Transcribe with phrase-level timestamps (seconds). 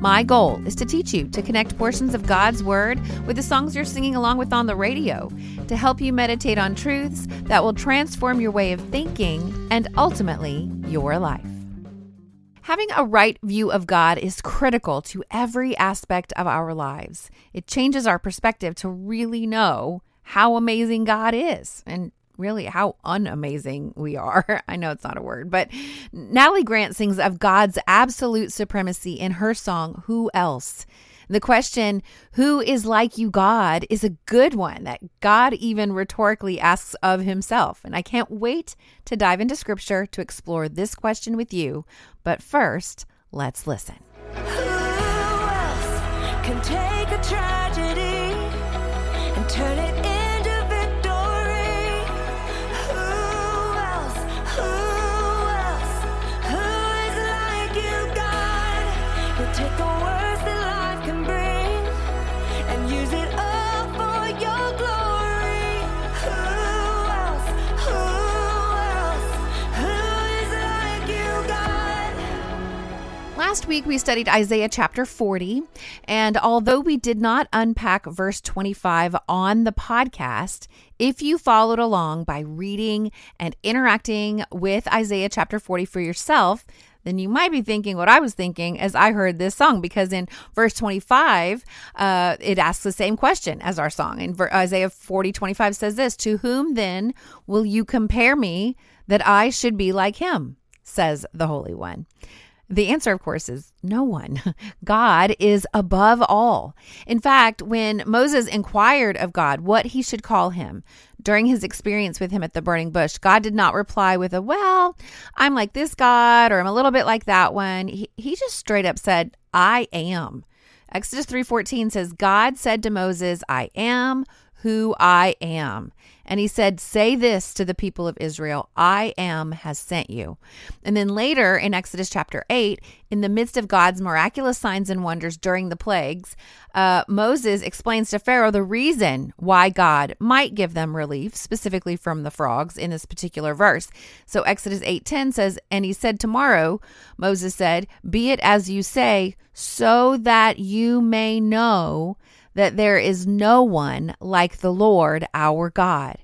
[0.00, 3.76] My goal is to teach you to connect portions of God's Word with the songs
[3.76, 5.30] you're singing along with on the radio,
[5.68, 10.70] to help you meditate on truths that will transform your way of thinking and ultimately
[10.86, 11.44] your life.
[12.62, 17.30] Having a right view of God is critical to every aspect of our lives.
[17.52, 23.96] It changes our perspective to really know how amazing God is and really how unamazing
[23.96, 24.62] we are.
[24.68, 25.68] I know it's not a word, but
[26.12, 30.86] Natalie Grant sings of God's absolute supremacy in her song, Who Else?
[31.30, 32.02] The question,
[32.32, 37.20] Who is like you, God, is a good one that God even rhetorically asks of
[37.20, 37.82] himself.
[37.84, 38.74] And I can't wait
[39.04, 41.84] to dive into scripture to explore this question with you.
[42.24, 43.94] But first, let's listen.
[44.32, 46.00] Who else
[46.44, 48.34] can take a tragedy
[49.36, 49.99] and turn it
[73.40, 75.62] Last week we studied Isaiah chapter 40,
[76.04, 80.66] and although we did not unpack verse 25 on the podcast,
[80.98, 86.66] if you followed along by reading and interacting with Isaiah chapter 40 for yourself,
[87.04, 90.12] then you might be thinking what I was thinking as I heard this song, because
[90.12, 91.64] in verse 25,
[91.94, 94.20] uh, it asks the same question as our song.
[94.20, 97.14] In Isaiah 40 25 says this To whom then
[97.46, 100.58] will you compare me that I should be like him?
[100.82, 102.04] says the Holy One.
[102.72, 104.40] The answer, of course, is no one.
[104.84, 106.76] God is above all.
[107.04, 110.84] In fact, when Moses inquired of God what he should call him
[111.20, 114.40] during his experience with him at the burning bush, God did not reply with a,
[114.40, 114.96] well,
[115.34, 117.88] I'm like this God or I'm a little bit like that one.
[117.88, 120.44] He, he just straight up said, I am.
[120.92, 124.24] Exodus 3:14 says God said to Moses, I am
[124.62, 125.92] who I am.
[126.24, 130.38] And he said, Say this to the people of Israel I am has sent you.
[130.84, 135.02] And then later in Exodus chapter 8, in the midst of God's miraculous signs and
[135.02, 136.36] wonders during the plagues,
[136.74, 142.22] uh, Moses explains to Pharaoh the reason why God might give them relief, specifically from
[142.22, 143.88] the frogs in this particular verse.
[144.26, 146.80] So Exodus 8:10 says, And he said, Tomorrow,
[147.16, 152.16] Moses said, Be it as you say, so that you may know
[152.60, 156.18] that there is no one like the Lord our God.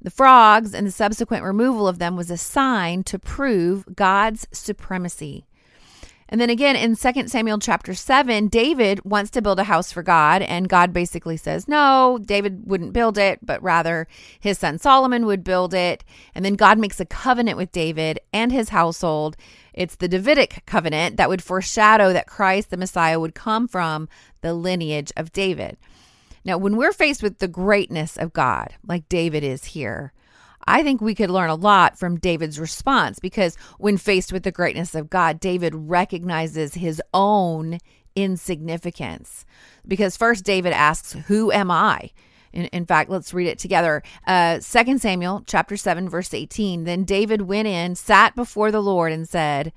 [0.00, 5.44] The frogs and the subsequent removal of them was a sign to prove God's supremacy.
[6.30, 10.04] And then again in 2 Samuel chapter 7, David wants to build a house for
[10.04, 14.06] God, and God basically says, No, David wouldn't build it, but rather
[14.38, 16.04] his son Solomon would build it.
[16.32, 19.36] And then God makes a covenant with David and his household.
[19.74, 24.08] It's the Davidic covenant that would foreshadow that Christ, the Messiah, would come from
[24.40, 25.78] the lineage of David.
[26.44, 30.12] Now, when we're faced with the greatness of God, like David is here,
[30.70, 34.52] I think we could learn a lot from David's response because when faced with the
[34.52, 37.78] greatness of God, David recognizes his own
[38.14, 39.44] insignificance.
[39.86, 42.10] Because first, David asks, Who am I?
[42.52, 44.02] In, in fact, let's read it together.
[44.26, 46.84] Uh, 2 Samuel chapter 7, verse 18.
[46.84, 49.72] Then David went in, sat before the Lord, and said,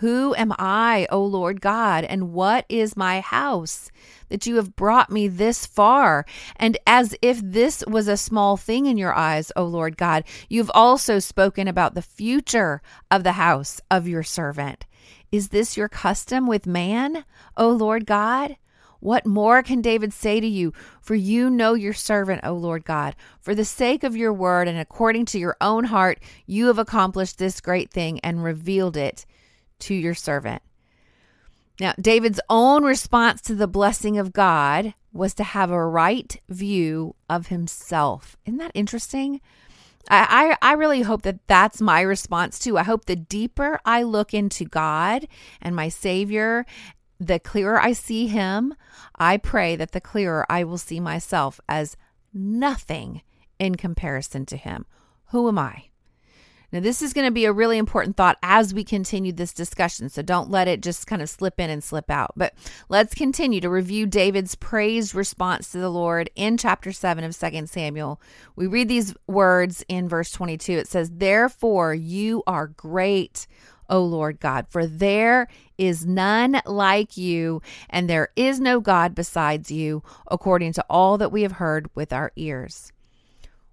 [0.00, 3.90] who am I, O Lord God, and what is my house
[4.28, 6.26] that you have brought me this far?
[6.56, 10.70] And as if this was a small thing in your eyes, O Lord God, you've
[10.74, 14.84] also spoken about the future of the house of your servant.
[15.32, 17.24] Is this your custom with man,
[17.56, 18.56] O Lord God?
[19.00, 20.74] What more can David say to you?
[21.00, 23.16] For you know your servant, O Lord God.
[23.40, 27.38] For the sake of your word and according to your own heart, you have accomplished
[27.38, 29.24] this great thing and revealed it
[29.80, 30.62] to your servant.
[31.78, 37.14] Now, David's own response to the blessing of God was to have a right view
[37.28, 38.36] of himself.
[38.46, 39.40] Isn't that interesting?
[40.08, 42.78] I, I, I really hope that that's my response too.
[42.78, 45.26] I hope the deeper I look into God
[45.60, 46.64] and my Savior,
[47.18, 48.74] the clearer I see Him.
[49.16, 51.96] I pray that the clearer I will see myself as
[52.32, 53.22] nothing
[53.58, 54.86] in comparison to Him.
[55.26, 55.86] Who am I?
[56.72, 60.08] Now, this is going to be a really important thought as we continue this discussion.
[60.08, 62.32] So don't let it just kind of slip in and slip out.
[62.36, 62.54] But
[62.88, 67.66] let's continue to review David's praise response to the Lord in chapter 7 of 2
[67.66, 68.20] Samuel.
[68.56, 70.72] We read these words in verse 22.
[70.72, 73.46] It says, Therefore, you are great.
[73.88, 75.46] O Lord God, for there
[75.78, 81.30] is none like you, and there is no God besides you, according to all that
[81.30, 82.92] we have heard with our ears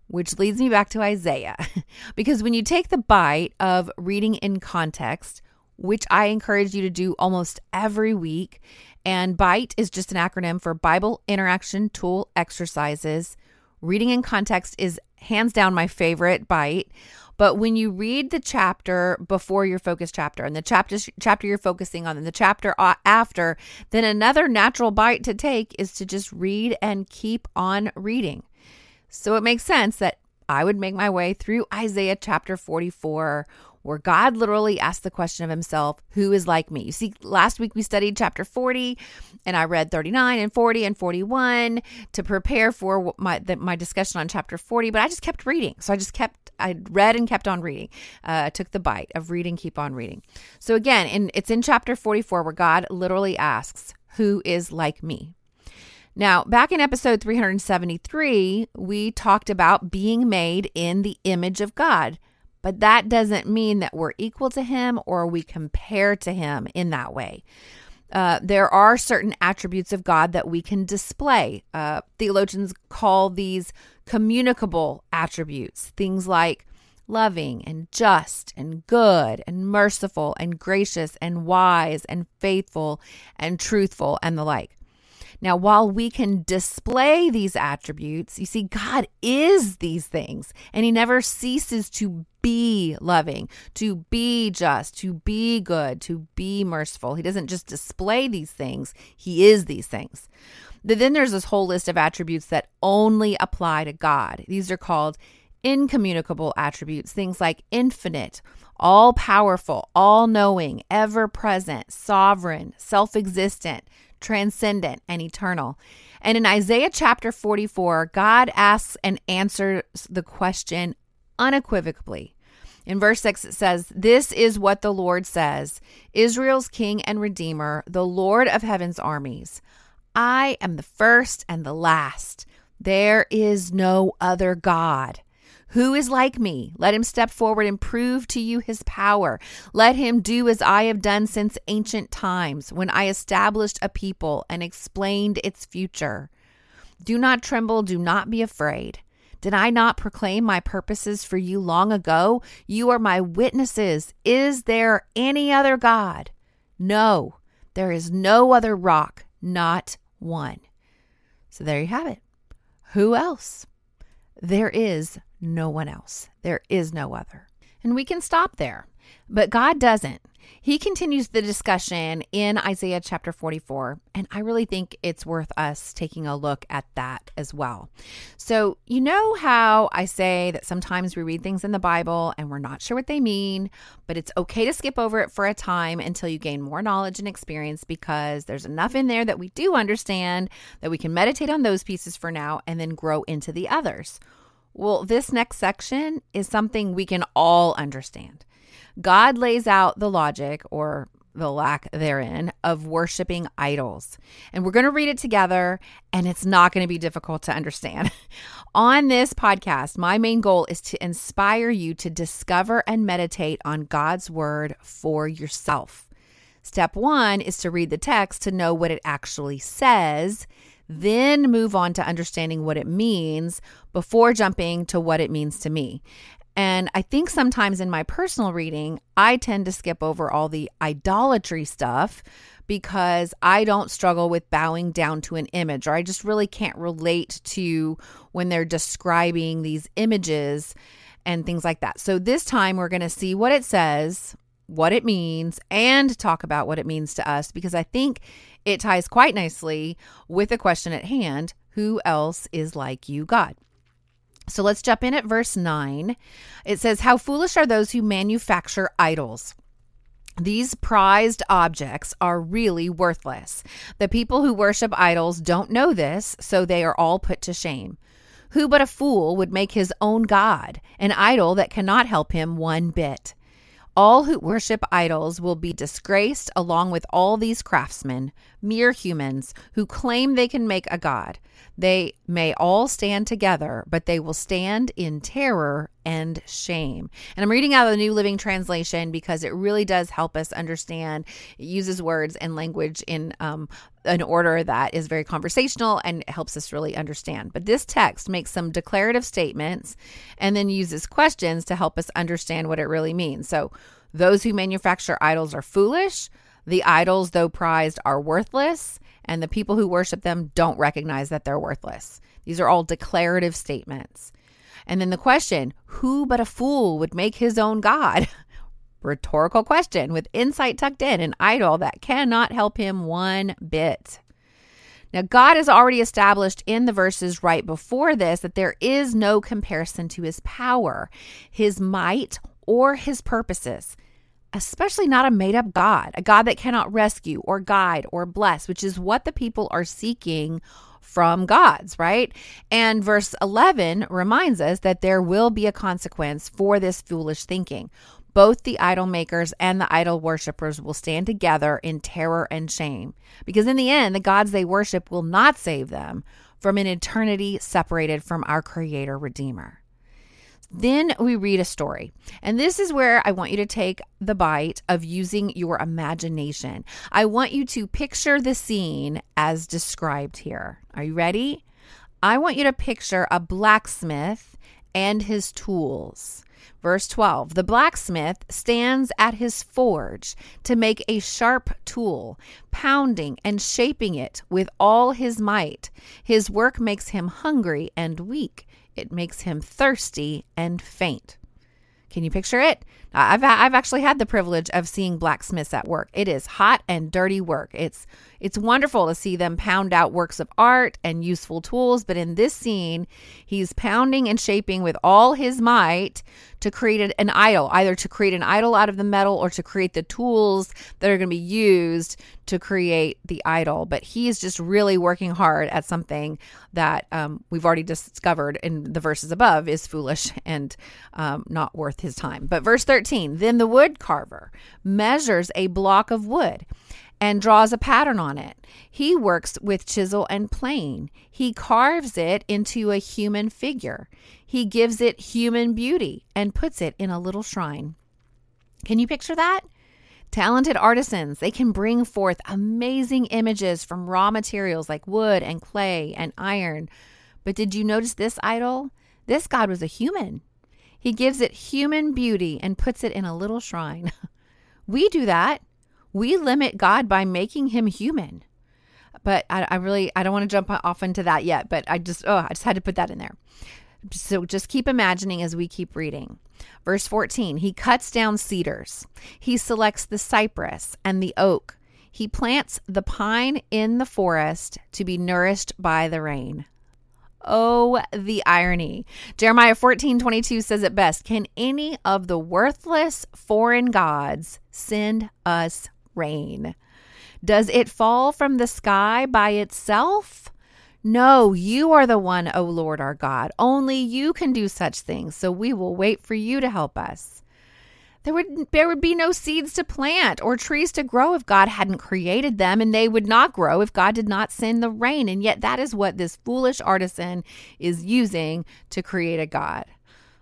[0.08, 1.56] which leads me back to Isaiah.
[2.16, 5.42] because when you take the bite of reading in context,
[5.78, 8.62] which I encourage you to do almost every week,
[9.06, 13.36] and BITE is just an acronym for Bible Interaction Tool Exercises.
[13.82, 16.90] Reading in context is hands down my favorite bite.
[17.38, 21.58] But when you read the chapter before your focus chapter and the chapter chapter you're
[21.58, 23.58] focusing on and the chapter after,
[23.90, 28.44] then another natural bite to take is to just read and keep on reading.
[29.16, 30.18] So it makes sense that
[30.50, 33.46] I would make my way through Isaiah chapter 44,
[33.84, 36.82] where God literally asked the question of himself, Who is like me?
[36.82, 38.98] You see, last week we studied chapter 40,
[39.46, 41.82] and I read 39 and 40 and 41
[42.14, 45.76] to prepare for my, the, my discussion on chapter 40, but I just kept reading.
[45.80, 47.90] So I just kept, I read and kept on reading.
[48.24, 50.24] Uh, took the bite of reading, keep on reading.
[50.58, 55.36] So again, in, it's in chapter 44 where God literally asks, Who is like me?
[56.16, 62.20] Now, back in episode 373, we talked about being made in the image of God,
[62.62, 66.92] but that doesn't mean that we're equal to Him or we compare to Him in
[66.92, 67.44] that way.
[68.12, 71.64] Uh, there are certain attributes of God that we can display.
[71.74, 73.74] Uh, theologians call these
[74.06, 76.68] communicable attributes, things like
[77.08, 83.02] loving and just and good and merciful and gracious and wise and faithful
[83.36, 84.73] and truthful and the like.
[85.44, 90.92] Now, while we can display these attributes, you see, God is these things, and He
[90.92, 97.16] never ceases to be loving, to be just, to be good, to be merciful.
[97.16, 100.30] He doesn't just display these things, He is these things.
[100.86, 104.46] But then there's this whole list of attributes that only apply to God.
[104.48, 105.18] These are called
[105.64, 108.42] incommunicable attributes, things like infinite,
[108.80, 113.84] all powerful, all knowing, ever present, sovereign, self existent,
[114.20, 115.78] transcendent, and eternal.
[116.22, 120.96] And in Isaiah chapter 44, God asks and answers the question
[121.38, 122.36] unequivocally.
[122.86, 125.80] In verse 6, it says, This is what the Lord says
[126.14, 129.62] Israel's King and Redeemer, the Lord of heaven's armies.
[130.16, 132.46] I am the first and the last.
[132.80, 135.22] There is no other God.
[135.74, 136.72] Who is like me?
[136.78, 139.40] Let him step forward and prove to you his power.
[139.74, 144.46] Let him do as I have done since ancient times, when I established a people
[144.48, 146.30] and explained its future.
[147.04, 149.00] Do not tremble, do not be afraid.
[149.42, 152.44] Did I not proclaim my purposes for you long ago?
[152.68, 154.14] You are my witnesses.
[154.24, 156.30] Is there any other God?
[156.78, 157.38] No,
[157.74, 160.60] there is no other rock, not one.
[161.50, 162.20] So there you have it.
[162.92, 163.66] Who else?
[164.40, 166.30] There is no one else.
[166.42, 167.48] There is no other.
[167.84, 168.88] And we can stop there.
[169.30, 170.22] But God doesn't.
[170.62, 175.94] He continues the discussion in Isaiah chapter 44, and I really think it's worth us
[175.94, 177.90] taking a look at that as well.
[178.38, 182.50] So, you know how I say that sometimes we read things in the Bible and
[182.50, 183.70] we're not sure what they mean,
[184.08, 187.20] but it's okay to skip over it for a time until you gain more knowledge
[187.20, 191.50] and experience because there's enough in there that we do understand that we can meditate
[191.50, 194.20] on those pieces for now and then grow into the others.
[194.74, 198.46] Well, this next section is something we can all understand.
[199.00, 204.18] God lays out the logic or the lack therein of worshiping idols.
[204.52, 205.80] And we're going to read it together,
[206.12, 208.12] and it's not going to be difficult to understand.
[208.76, 213.86] on this podcast, my main goal is to inspire you to discover and meditate on
[213.86, 216.08] God's word for yourself.
[216.62, 220.48] Step one is to read the text to know what it actually says
[220.88, 223.62] then move on to understanding what it means
[223.94, 226.02] before jumping to what it means to me.
[226.56, 230.70] And I think sometimes in my personal reading, I tend to skip over all the
[230.82, 232.22] idolatry stuff
[232.68, 236.78] because I don't struggle with bowing down to an image, or I just really can't
[236.78, 237.98] relate to
[238.32, 240.76] when they're describing these images
[241.26, 242.00] and things like that.
[242.00, 244.36] So this time we're going to see what it says,
[244.68, 248.22] what it means, and talk about what it means to us because I think
[248.66, 253.56] it ties quite nicely with the question at hand who else is like you, God?
[254.48, 256.16] So let's jump in at verse 9.
[256.66, 259.56] It says, How foolish are those who manufacture idols.
[260.42, 263.64] These prized objects are really worthless.
[264.00, 267.98] The people who worship idols don't know this, so they are all put to shame.
[268.50, 272.58] Who but a fool would make his own God, an idol that cannot help him
[272.58, 273.36] one bit?
[273.96, 279.86] All who worship idols will be disgraced along with all these craftsmen, mere humans who
[279.86, 281.38] claim they can make a god.
[281.78, 287.10] They may all stand together, but they will stand in terror and shame.
[287.36, 290.52] And I'm reading out of the New Living Translation because it really does help us
[290.54, 291.26] understand.
[291.58, 293.70] It uses words and language in um,
[294.06, 297.54] an order that is very conversational and helps us really understand.
[297.54, 299.96] But this text makes some declarative statements
[300.38, 303.48] and then uses questions to help us understand what it really means.
[303.48, 303.72] So,
[304.16, 306.30] those who manufacture idols are foolish.
[306.68, 311.46] The idols, though prized, are worthless and the people who worship them don't recognize that
[311.46, 312.22] they're worthless.
[312.46, 314.33] These are all declarative statements.
[314.86, 318.28] And then the question who but a fool would make his own God?
[319.02, 324.20] Rhetorical question with insight tucked in, an idol that cannot help him one bit.
[325.14, 329.42] Now, God has already established in the verses right before this that there is no
[329.42, 331.10] comparison to his power,
[331.52, 333.96] his might, or his purposes
[334.54, 338.68] especially not a made up God, a God that cannot rescue or guide or bless,
[338.68, 340.62] which is what the people are seeking
[341.14, 342.34] from gods, right?
[342.72, 347.92] And verse 11 reminds us that there will be a consequence for this foolish thinking.
[348.34, 353.14] Both the idol makers and the idol worshippers will stand together in terror and shame,
[353.46, 356.24] because in the end, the gods they worship will not save them
[356.60, 359.83] from an eternity separated from our Creator Redeemer.
[360.74, 362.14] Then we read a story.
[362.42, 366.84] And this is where I want you to take the bite of using your imagination.
[367.12, 370.80] I want you to picture the scene as described here.
[370.96, 371.64] Are you ready?
[372.24, 374.58] I want you to picture a blacksmith
[374.96, 376.44] and his tools.
[376.82, 382.40] Verse 12 The blacksmith stands at his forge to make a sharp tool,
[382.72, 385.92] pounding and shaping it with all his might.
[386.24, 391.38] His work makes him hungry and weak it makes him thirsty and faint.
[392.10, 392.86] Can you picture it?
[393.14, 396.10] I've I've actually had the privilege of seeing blacksmiths at work.
[396.14, 397.70] It is hot and dirty work.
[397.74, 398.08] It's
[398.40, 402.36] it's wonderful to see them pound out works of art and useful tools, but in
[402.36, 403.08] this scene,
[403.46, 406.24] he's pounding and shaping with all his might
[406.60, 409.62] to create an idol, either to create an idol out of the metal or to
[409.62, 413.86] create the tools that are going to be used to create the idol.
[413.86, 416.40] But he is just really working hard at something
[416.74, 420.76] that um, we've already discovered in the verses above is foolish and
[421.14, 422.46] um, not worth his time.
[422.46, 423.03] But verse 13
[423.38, 424.52] then the wood carver
[424.84, 426.66] measures a block of wood
[427.20, 428.68] and draws a pattern on it.
[428.90, 431.10] He works with chisel and plane.
[431.32, 434.10] He carves it into a human figure.
[434.46, 437.96] He gives it human beauty and puts it in a little shrine.
[438.84, 439.62] Can you picture that?
[440.32, 446.14] Talented artisans, they can bring forth amazing images from raw materials like wood and clay
[446.18, 446.90] and iron.
[447.44, 448.90] But did you notice this idol?
[449.28, 450.42] This God was a human.
[451.04, 454.12] He gives it human beauty and puts it in a little shrine.
[454.88, 455.62] we do that
[456.14, 458.44] we limit God by making him human.
[459.24, 461.98] But I, I really I don't want to jump off into that yet, but I
[461.98, 463.36] just oh I just had to put that in there.
[464.12, 466.40] So just keep imagining as we keep reading.
[466.84, 469.08] Verse 14, he cuts down cedars.
[469.40, 471.78] He selects the cypress and the oak.
[472.12, 476.66] He plants the pine in the forest to be nourished by the rain.
[477.44, 479.06] Oh, the irony.
[479.38, 485.90] Jeremiah 14 22 says it best Can any of the worthless foreign gods send us
[486.16, 486.76] rain.
[487.44, 490.50] Does it fall from the sky by itself?
[491.04, 493.52] No, you are the one, O Lord our God.
[493.60, 497.43] Only you can do such things, so we will wait for you to help us.
[498.24, 501.68] There would there would be no seeds to plant or trees to grow if God
[501.68, 505.28] hadn't created them, and they would not grow if God did not send the rain.
[505.28, 507.44] And yet that is what this foolish artisan
[507.80, 509.86] is using to create a God.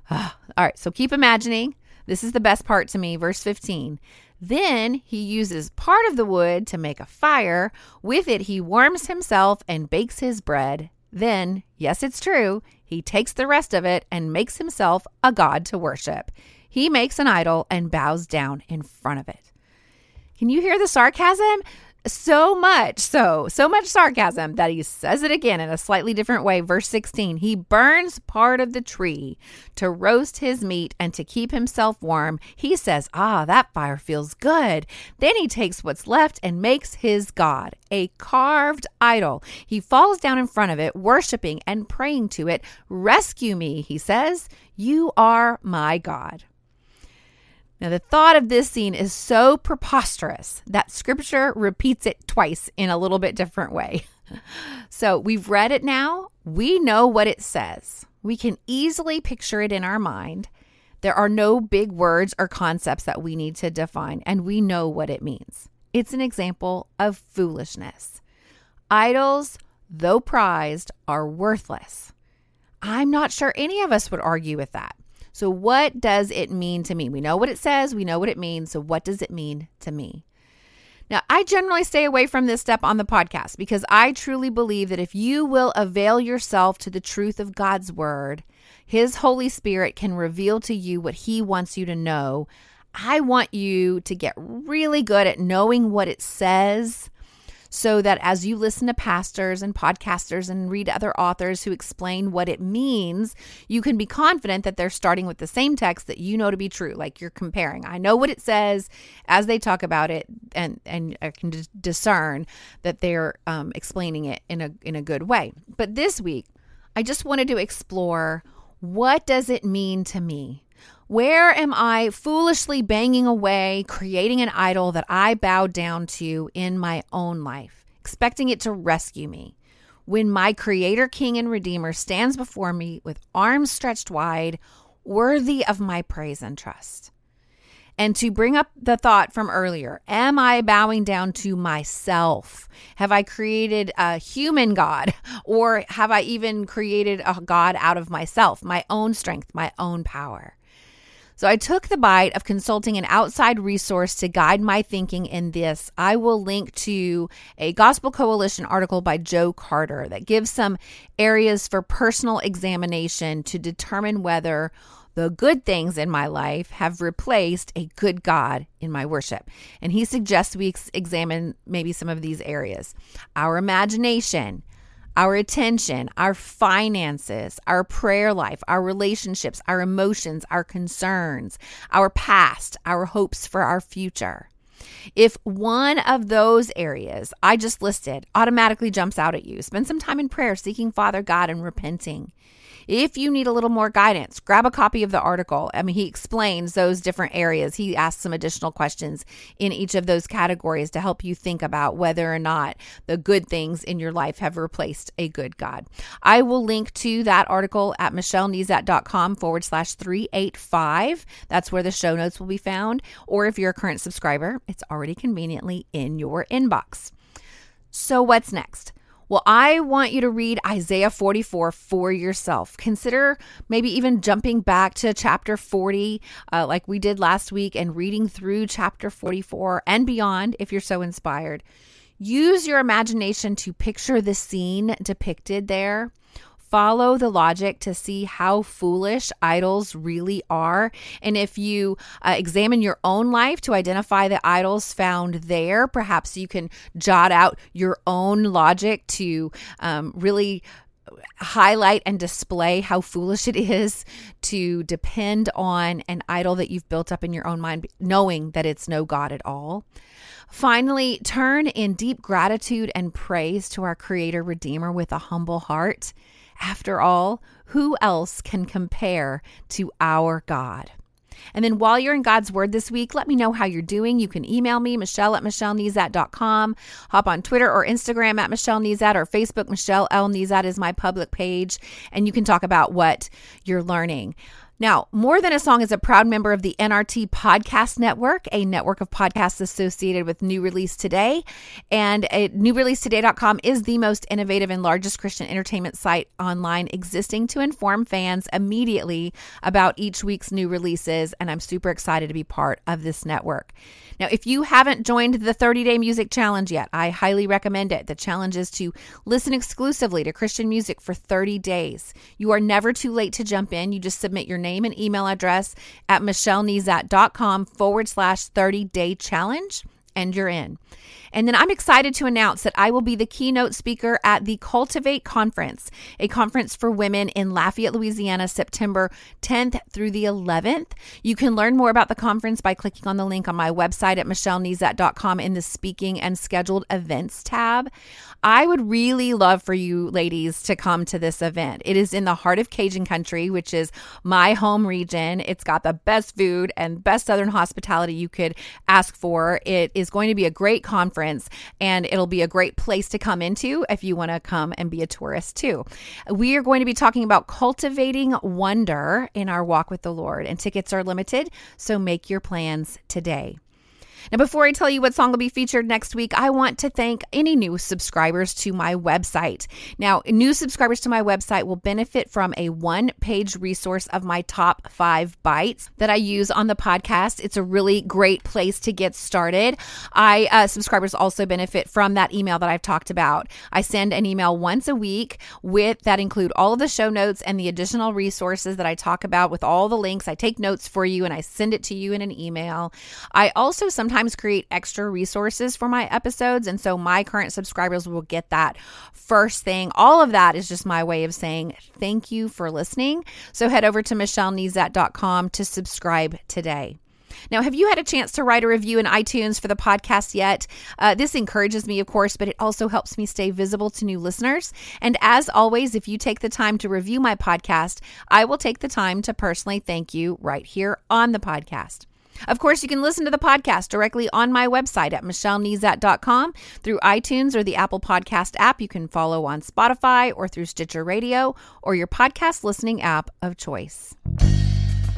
[0.10, 1.76] All right, so keep imagining.
[2.06, 4.00] This is the best part to me, verse 15.
[4.40, 7.72] Then he uses part of the wood to make a fire.
[8.02, 10.90] With it, he warms himself and bakes his bread.
[11.14, 15.66] Then, yes, it's true, he takes the rest of it and makes himself a god
[15.68, 16.32] to worship.
[16.72, 19.52] He makes an idol and bows down in front of it.
[20.40, 21.62] Can you hear the sarcasm?
[22.08, 26.46] So much so, so much sarcasm that he says it again in a slightly different
[26.46, 26.62] way.
[26.62, 29.38] Verse 16 He burns part of the tree
[29.76, 32.40] to roast his meat and to keep himself warm.
[32.56, 34.88] He says, Ah, that fire feels good.
[35.20, 39.44] Then he takes what's left and makes his God a carved idol.
[39.68, 42.64] He falls down in front of it, worshiping and praying to it.
[42.88, 44.48] Rescue me, he says.
[44.78, 46.46] You are my God.
[47.82, 52.92] Now, the thought of this scene is so preposterous that scripture repeats it twice in
[52.92, 54.06] a little bit different way.
[54.92, 56.28] so we've read it now.
[56.46, 58.06] We know what it says.
[58.22, 60.48] We can easily picture it in our mind.
[61.02, 64.88] There are no big words or concepts that we need to define, and we know
[64.88, 65.68] what it means.
[65.92, 68.22] It's an example of foolishness.
[68.92, 69.58] Idols,
[69.90, 72.14] though prized, are worthless.
[72.84, 74.96] I'm not sure any of us would argue with that.
[75.34, 77.10] So, what does it mean to me?
[77.10, 78.72] We know what it says, we know what it means.
[78.72, 80.26] So, what does it mean to me?
[81.12, 84.88] Now, I generally stay away from this step on the podcast because I truly believe
[84.88, 88.46] that if you will avail yourself to the truth of God's word,
[88.86, 92.48] His Holy Spirit can reveal to you what He wants you to know.
[92.96, 97.10] I want you to get really good at knowing what it says
[97.74, 102.32] so that as you listen to pastors and podcasters and read other authors who explain
[102.32, 103.34] what it means,
[103.70, 106.58] you can be confident that they're starting with the same text that you know to
[106.58, 106.94] be true.
[106.94, 107.86] Like you're comparing.
[107.86, 108.90] I know what it says
[109.26, 112.46] as they talk about it, and and I can discern
[112.82, 115.54] that they're um, explaining it in a in a good way.
[115.78, 116.48] But this week,
[116.96, 118.44] I just wanted to explore
[118.82, 120.64] what does it mean to me
[121.12, 126.80] where am I foolishly banging away, creating an idol that I bow down to in
[126.80, 129.58] my own life, expecting it to rescue me?
[130.06, 134.58] When my Creator, King, and Redeemer stands before me with arms stretched wide,
[135.04, 137.12] worthy of my praise and trust.
[137.98, 142.70] And to bring up the thought from earlier, am I bowing down to myself?
[142.96, 145.14] Have I created a human God?
[145.44, 150.06] Or have I even created a God out of myself, my own strength, my own
[150.06, 150.56] power?
[151.42, 155.50] So I took the bite of consulting an outside resource to guide my thinking in
[155.50, 155.90] this.
[155.98, 160.78] I will link to a Gospel Coalition article by Joe Carter that gives some
[161.18, 164.72] areas for personal examination to determine whether
[165.16, 169.50] the good things in my life have replaced a good God in my worship.
[169.82, 172.94] And he suggests we examine maybe some of these areas
[173.36, 174.62] our imagination,
[175.18, 181.60] our attention, our finances, our prayer life, our relationships, our emotions, our concerns,
[181.92, 184.50] our past, our hopes for our future.
[185.16, 190.00] If one of those areas I just listed automatically jumps out at you, spend some
[190.00, 192.32] time in prayer, seeking Father God and repenting.
[192.94, 195.72] If you need a little more guidance, grab a copy of the article.
[195.74, 197.76] I mean, he explains those different areas.
[197.76, 199.24] He asks some additional questions
[199.58, 202.76] in each of those categories to help you think about whether or not
[203.06, 205.88] the good things in your life have replaced a good God.
[206.22, 211.26] I will link to that article at michellenezat.com forward slash 385.
[211.48, 213.04] That's where the show notes will be found.
[213.26, 217.14] Or if you're a current subscriber, it's already conveniently in your inbox.
[217.90, 218.92] So, what's next?
[219.32, 222.76] Well, I want you to read Isaiah 44 for yourself.
[222.76, 223.38] Consider
[223.70, 228.28] maybe even jumping back to chapter 40, uh, like we did last week, and reading
[228.28, 231.64] through chapter 44 and beyond if you're so inspired.
[232.18, 236.12] Use your imagination to picture the scene depicted there
[236.72, 240.90] follow the logic to see how foolish idols really are.
[241.22, 246.38] And if you uh, examine your own life to identify the idols found there, perhaps
[246.38, 250.64] you can jot out your own logic to um, really
[251.40, 254.06] highlight and display how foolish it is
[254.42, 258.66] to depend on an idol that you've built up in your own mind, knowing that
[258.66, 259.84] it's no God at all.
[260.50, 266.14] Finally, turn in deep gratitude and praise to our Creator Redeemer with a humble heart.
[266.62, 270.92] After all, who else can compare to our God?
[271.54, 274.20] And then while you're in God's Word this week, let me know how you're doing.
[274.20, 276.76] You can email me, Michelle at MichelleNezat.com.
[277.10, 279.70] Hop on Twitter or Instagram at Michelle Nezat or Facebook.
[279.70, 280.30] Michelle L.
[280.30, 281.80] Nezat is my public page,
[282.12, 283.30] and you can talk about what
[283.66, 284.36] you're learning.
[284.82, 288.66] Now, More Than a Song is a proud member of the NRT Podcast Network, a
[288.66, 291.44] network of podcasts associated with New Release Today.
[291.92, 297.60] And uh, newreleasetoday.com is the most innovative and largest Christian entertainment site online existing to
[297.60, 301.34] inform fans immediately about each week's new releases.
[301.34, 303.74] And I'm super excited to be part of this network.
[304.20, 308.08] Now, if you haven't joined the 30 Day Music Challenge yet, I highly recommend it.
[308.08, 312.16] The challenge is to listen exclusively to Christian music for 30 days.
[312.40, 313.92] You are never too late to jump in.
[313.92, 315.76] You just submit your name name and email address
[316.08, 319.84] at michellenezat.com forward slash 30 day challenge
[320.16, 320.78] and you're in.
[321.34, 324.58] And then I'm excited to announce that I will be the keynote speaker at the
[324.58, 329.10] Cultivate Conference, a conference for women in Lafayette, Louisiana, September
[329.42, 330.92] 10th through the 11th.
[331.24, 334.18] You can learn more about the conference by clicking on the link on my website
[334.18, 337.90] at michellenezat.com in the speaking and scheduled events tab.
[338.44, 341.84] I would really love for you ladies to come to this event.
[341.86, 343.92] It is in the heart of Cajun country, which is
[344.24, 345.42] my home region.
[345.42, 348.56] It's got the best food and best Southern hospitality you could
[348.88, 349.60] ask for.
[349.64, 351.50] It is going to be a great conference
[351.80, 354.90] and it'll be a great place to come into if you want to come and
[354.90, 355.86] be a tourist too.
[356.28, 360.48] We are going to be talking about cultivating wonder in our walk with the Lord,
[360.48, 363.58] and tickets are limited, so make your plans today.
[364.30, 366.90] Now, before I tell you what song will be featured next week, I want to
[366.90, 369.68] thank any new subscribers to my website.
[369.98, 374.42] Now, new subscribers to my website will benefit from a one page resource of my
[374.44, 377.44] top five bites that I use on the podcast.
[377.44, 379.78] It's a really great place to get started.
[380.14, 383.48] I uh, subscribers also benefit from that email that I've talked about.
[383.72, 387.42] I send an email once a week with that include all of the show notes
[387.42, 390.28] and the additional resources that I talk about with all the links.
[390.28, 392.94] I take notes for you and I send it to you in an email.
[393.34, 396.68] I also sometimes sometimes create extra resources for my episodes.
[396.68, 398.78] And so my current subscribers will get that
[399.14, 399.90] first thing.
[399.96, 403.24] All of that is just my way of saying thank you for listening.
[403.54, 406.98] So head over to michellenezat.com to subscribe today.
[407.50, 410.36] Now, have you had a chance to write a review in iTunes for the podcast
[410.36, 410.68] yet?
[411.00, 414.20] Uh, this encourages me, of course, but it also helps me stay visible to new
[414.20, 414.74] listeners.
[415.00, 418.80] And as always, if you take the time to review my podcast, I will take
[418.80, 422.06] the time to personally thank you right here on the podcast.
[422.48, 427.00] Of course, you can listen to the podcast directly on my website at michellenezat.com through
[427.00, 428.82] iTunes or the Apple Podcast app.
[428.82, 433.58] You can follow on Spotify or through Stitcher Radio or your podcast listening app of
[433.58, 434.16] choice.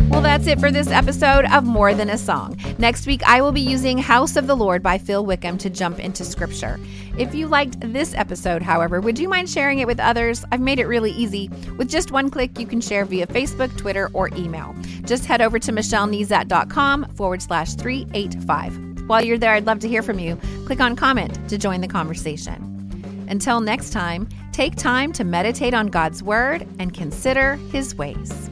[0.09, 2.57] Well, that's it for this episode of More Than a Song.
[2.77, 5.99] Next week, I will be using House of the Lord by Phil Wickham to jump
[5.99, 6.79] into scripture.
[7.17, 10.45] If you liked this episode, however, would you mind sharing it with others?
[10.51, 11.49] I've made it really easy.
[11.77, 14.75] With just one click, you can share via Facebook, Twitter, or email.
[15.03, 19.07] Just head over to michellenezat.com forward slash 385.
[19.07, 20.37] While you're there, I'd love to hear from you.
[20.65, 23.25] Click on comment to join the conversation.
[23.29, 28.49] Until next time, take time to meditate on God's Word and consider His ways.